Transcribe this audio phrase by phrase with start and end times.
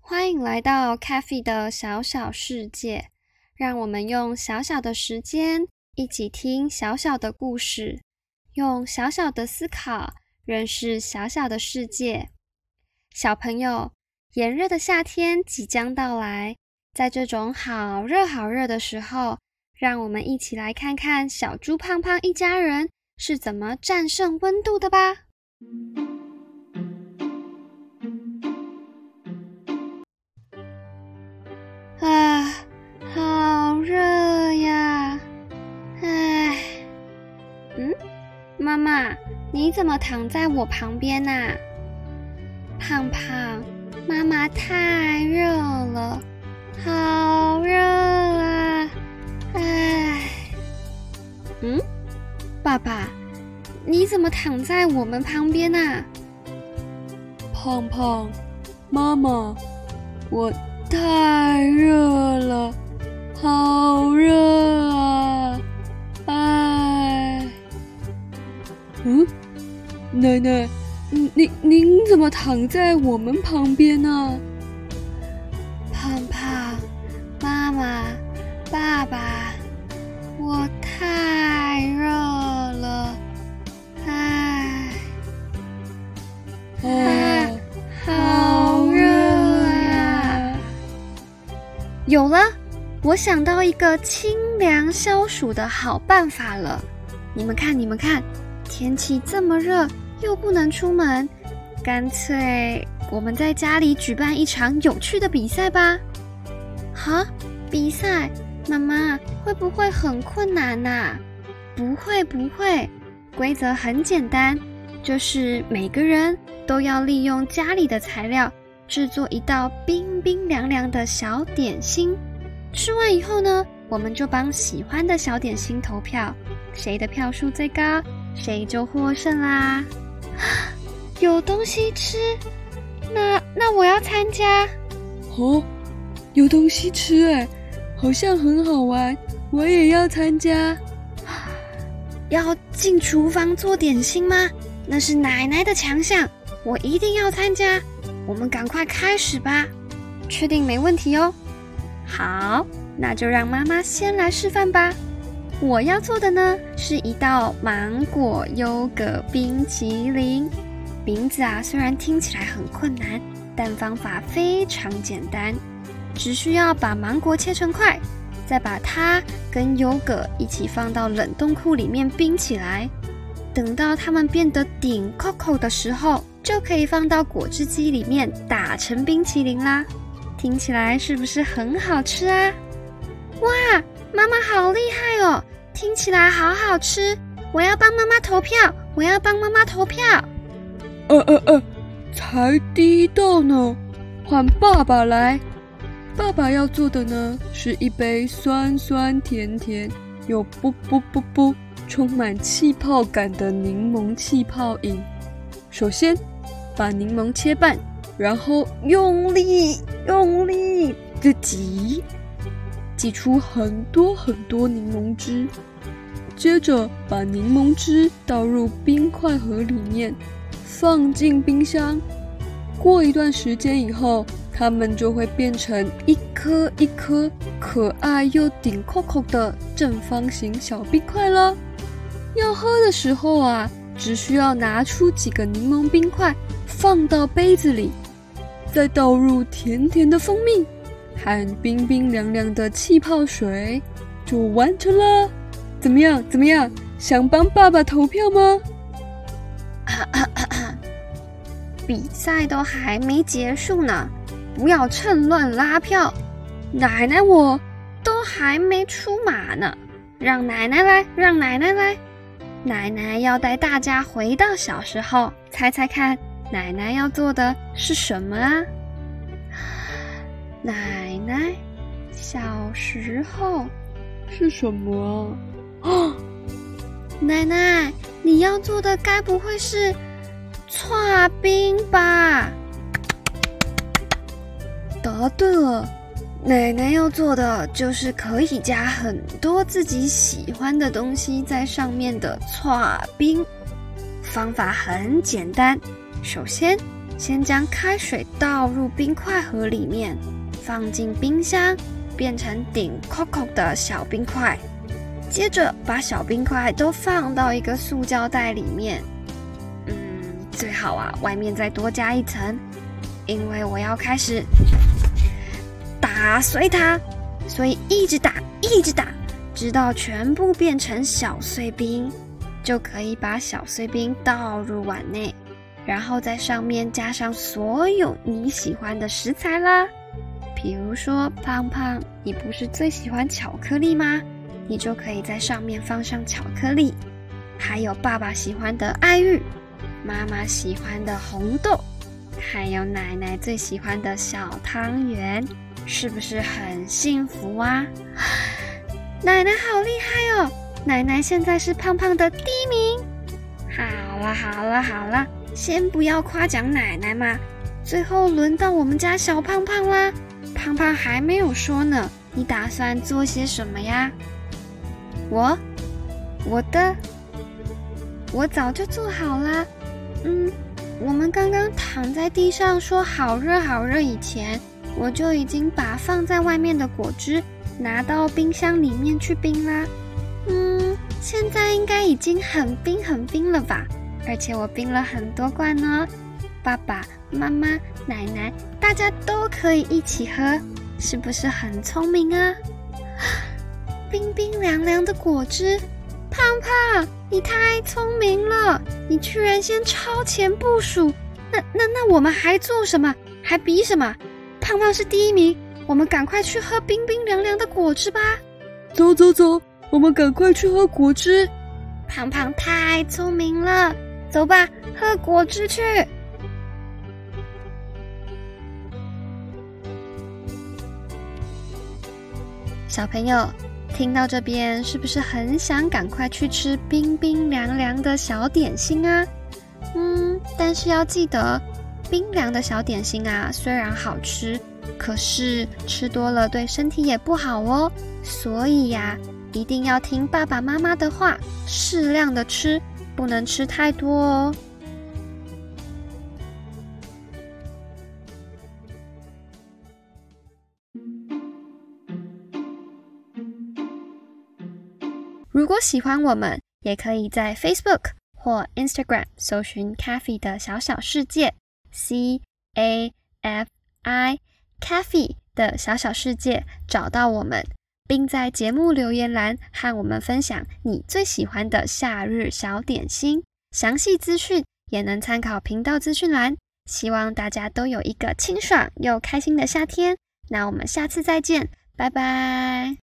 [0.00, 3.10] 欢迎来到 c a f e 的小小世界，
[3.54, 8.02] 让我们用小小的时间一起听小小的故事，
[8.54, 12.30] 用小小的思考认识小小的世界。
[13.12, 13.92] 小朋友，
[14.34, 16.56] 炎热的夏天即将到来，
[16.92, 19.38] 在这种好热好热的时候，
[19.78, 25.14] 让我们一起来看看小猪胖胖一家人是怎么战胜温度的吧。
[32.00, 32.44] 啊，
[33.14, 33.94] 好热
[34.54, 35.20] 呀！
[36.02, 36.56] 唉，
[37.76, 37.94] 嗯，
[38.58, 39.14] 妈妈，
[39.52, 41.54] 你怎么躺在我旁边呐？
[42.80, 43.62] 胖胖，
[44.08, 46.20] 妈妈太热了，
[46.84, 48.88] 好热啊！
[49.54, 50.30] 唉，
[51.60, 51.80] 嗯，
[52.62, 53.08] 爸爸，
[53.84, 56.04] 你怎么躺在我们旁边啊？
[57.52, 58.30] 胖胖，
[58.90, 59.54] 妈妈，
[60.30, 60.52] 我。
[60.92, 61.94] 太热
[62.38, 62.74] 了，
[63.40, 65.60] 好热啊！
[66.26, 67.48] 哎，
[69.04, 69.24] 嗯，
[70.10, 70.68] 奶奶，
[71.10, 74.08] 您您怎么躺在我们旁边呢？
[74.08, 74.49] 胖
[78.70, 79.52] 爸爸，
[80.38, 83.16] 我太热了，
[84.06, 84.92] 哎，
[86.84, 87.60] 哎，
[88.04, 89.10] 好热。
[92.06, 92.38] 有了，
[93.02, 96.80] 我想到一个清凉消暑的好办法了。
[97.34, 98.22] 你们看，你们看，
[98.62, 99.88] 天气这么热，
[100.20, 101.28] 又不能出门，
[101.82, 105.98] 干脆我们在家里举办一场有趣的比赛吧。
[106.94, 107.26] 哈，
[107.68, 108.30] 比赛，
[108.70, 111.16] 妈妈会不会很困难呐？
[111.74, 112.88] 不会，不会，
[113.36, 114.56] 规则很简单，
[115.02, 116.38] 就是每个人
[116.68, 118.52] 都要利用家里的材料。
[118.86, 122.16] 制作一道冰冰凉凉的小点心，
[122.72, 126.32] 吃完以后呢，我们就帮喜欢的小点心投票，
[126.72, 128.00] 谁的票数最高，
[128.36, 129.84] 谁就获胜啦！
[131.18, 132.18] 有东西吃，
[133.12, 134.64] 那那我要参加
[135.36, 135.62] 哦！
[136.34, 137.48] 有东西吃哎，
[138.00, 139.16] 好像很好玩，
[139.50, 140.76] 我也要参加。
[142.30, 144.48] 要进厨房做点心吗？
[144.86, 146.28] 那是奶奶的强项，
[146.64, 147.78] 我一定要参加。
[148.26, 149.66] 我们赶快开始吧，
[150.28, 151.32] 确定没问题哦。
[152.06, 152.66] 好，
[152.96, 154.92] 那就让妈妈先来示范吧。
[155.60, 160.48] 我要做的呢是一道芒果优格冰淇淋。
[161.04, 163.20] 名字啊虽然听起来很困难，
[163.54, 165.54] 但方法非常简单，
[166.14, 167.98] 只需要把芒果切成块，
[168.46, 172.88] 再把它跟优格一起放到冷冻库里面冰起来。
[173.52, 176.24] 等到它们变得顶扣扣的时候。
[176.42, 179.84] 就可以放到果汁机里面打成冰淇淋啦，
[180.38, 182.50] 听起来是不是很好吃啊？
[183.40, 183.82] 哇，
[184.14, 185.44] 妈妈好厉害哦！
[185.74, 187.16] 听起来好好吃，
[187.52, 188.56] 我要帮妈妈投票，
[188.94, 190.02] 我要帮妈妈投票。
[191.08, 191.62] 呃呃呃，
[192.14, 193.76] 才第一道呢，
[194.24, 195.38] 换爸爸来。
[196.16, 199.90] 爸爸要做的呢，是一杯酸酸甜甜
[200.26, 201.54] 又啵啵啵啵
[201.88, 205.00] 充满气泡感的柠檬气泡饮。
[205.70, 206.16] 首先，
[206.76, 207.78] 把柠檬切半，
[208.18, 212.02] 然后用力用力的挤，
[212.96, 215.46] 挤出很多很多柠檬汁。
[216.36, 220.14] 接着，把柠檬汁倒入冰块盒里面，
[220.64, 222.00] 放进冰箱。
[222.78, 224.24] 过一段时间以后，
[224.60, 231.56] 它们就会变成一颗一颗可爱又顶扣扣的正方形小冰块了。
[232.36, 233.70] 要喝的时候啊。
[233.98, 236.34] 只需要拿出几个柠檬冰块，
[236.66, 237.90] 放到杯子里，
[238.72, 240.64] 再倒入甜甜的蜂蜜
[241.22, 243.82] 和冰冰凉凉的气泡水，
[244.24, 245.30] 就完成了。
[245.82, 246.24] 怎么样？
[246.30, 246.70] 怎么样？
[246.98, 248.58] 想帮爸爸投票吗？
[251.86, 254.08] 比赛都还没结束呢，
[254.54, 256.12] 不要趁乱拉票。
[256.72, 257.58] 奶奶，我
[258.04, 259.76] 都还没出马呢，
[260.18, 261.96] 让奶奶来，让奶奶来。
[262.62, 266.16] 奶奶要带大家回到小时候，猜猜看，
[266.52, 268.62] 奶奶要做的是什么啊？
[270.62, 271.52] 奶奶
[272.12, 272.38] 小
[272.74, 273.66] 时候
[274.28, 275.34] 是什么
[275.80, 275.88] 啊？
[275.88, 276.16] 哦，
[277.18, 277.90] 奶奶，
[278.22, 279.94] 你要做的该不会是
[280.68, 280.94] 搓
[281.40, 282.50] 冰吧？
[285.02, 285.88] 答对了，
[286.44, 292.80] 奶奶要做的就是可以加很多自己喜欢的东西在上面的搓
[293.16, 293.44] 冰。
[294.22, 295.78] 方法很简单，
[296.22, 296.78] 首先
[297.18, 300.16] 先将开水倒入冰块盒里面，
[300.62, 301.76] 放进冰箱，
[302.16, 304.58] 变成顶 Coco 的小冰块。
[305.30, 309.02] 接着把小冰块都放到一个塑胶袋里面，
[309.86, 309.94] 嗯，
[310.50, 312.58] 最好啊，外面再多加一层，
[313.26, 314.42] 因为我要开始
[316.20, 317.00] 打碎它，
[317.48, 319.06] 所以一直打，一直打，
[319.54, 322.12] 直到全部变成小碎冰，
[322.62, 325.34] 就可以把小碎冰倒入碗内，
[325.86, 329.88] 然后在上面加上所有你喜欢的食材啦，
[330.54, 334.20] 比如说胖胖，你不是最喜欢巧克力吗？
[334.68, 336.92] 你就可以在上面放上巧克力，
[337.58, 339.40] 还有爸爸喜欢的爱玉，
[340.04, 341.80] 妈妈喜欢的红豆，
[342.38, 345.42] 还有奶奶最喜欢的小汤圆，
[345.92, 347.84] 是不是很幸福啊？
[349.22, 350.50] 奶奶好厉害哦！
[350.84, 353.04] 奶奶现在是胖胖的第一名。
[353.76, 357.36] 好了好了好了，先不要夸奖奶奶嘛。
[357.82, 360.12] 最后轮到我们家小胖胖啦，
[360.54, 364.10] 胖胖还没有说呢，你打算做些什么呀？
[365.28, 365.58] 我，
[366.46, 366.94] 我的，
[368.32, 369.66] 我早就做好了。
[370.22, 370.50] 嗯，
[371.00, 374.58] 我们刚刚躺在地上说好热好热，以前
[375.00, 377.42] 我就已经把放在外面的果汁
[377.78, 379.86] 拿到冰箱里面去冰啦。
[380.46, 383.86] 嗯，现在应该已经很冰很冰了吧？
[384.28, 386.06] 而且我冰了很多罐呢，
[386.62, 387.00] 爸爸
[387.30, 387.68] 妈妈、
[388.04, 390.60] 奶奶，大家都可以一起喝，
[390.98, 392.54] 是不是很聪明啊？
[394.12, 395.80] 冰冰凉凉的果汁，
[396.30, 398.78] 胖胖，你太聪明了！
[399.08, 401.10] 你居然先超前部署，
[401.50, 403.14] 那那那我们还做什么？
[403.42, 404.14] 还比什么？
[404.60, 408.20] 胖胖是第一名，我们赶快去喝冰冰凉凉的果汁吧！
[408.92, 409.60] 走走走，
[409.90, 411.48] 我们赶快去喝果汁。
[412.08, 413.94] 胖胖太聪明了，
[414.30, 415.82] 走吧，喝果汁去。
[422.88, 423.48] 小朋友。
[423.92, 429.26] 听到这边，是不是很想赶快去吃冰冰凉凉的小点心啊？
[429.94, 431.60] 嗯，但是要记得，
[432.10, 434.58] 冰凉的小点心啊，虽然好吃，
[434.98, 437.90] 可是吃多了对身体也不好哦。
[438.22, 439.16] 所以呀，
[439.52, 442.82] 一定要听爸爸妈妈的话，适量的吃，
[443.14, 444.54] 不能吃太多哦。
[455.52, 461.52] 如果喜欢我们，也可以在 Facebook 或 Instagram 搜寻 “Cafe 的小小世界
[461.92, 462.40] ”（C
[462.74, 463.68] A F
[464.02, 464.38] I
[464.80, 467.64] Cafe 的小小世界）找到我们，
[468.06, 473.42] 并在节目留言栏和我们分享你最喜欢的夏日小点心。
[473.70, 476.56] 详细资讯也能参考频道资讯栏。
[476.86, 480.16] 希望大家都有一个清爽又开心的夏天。
[480.48, 482.96] 那我们下次再见，拜拜。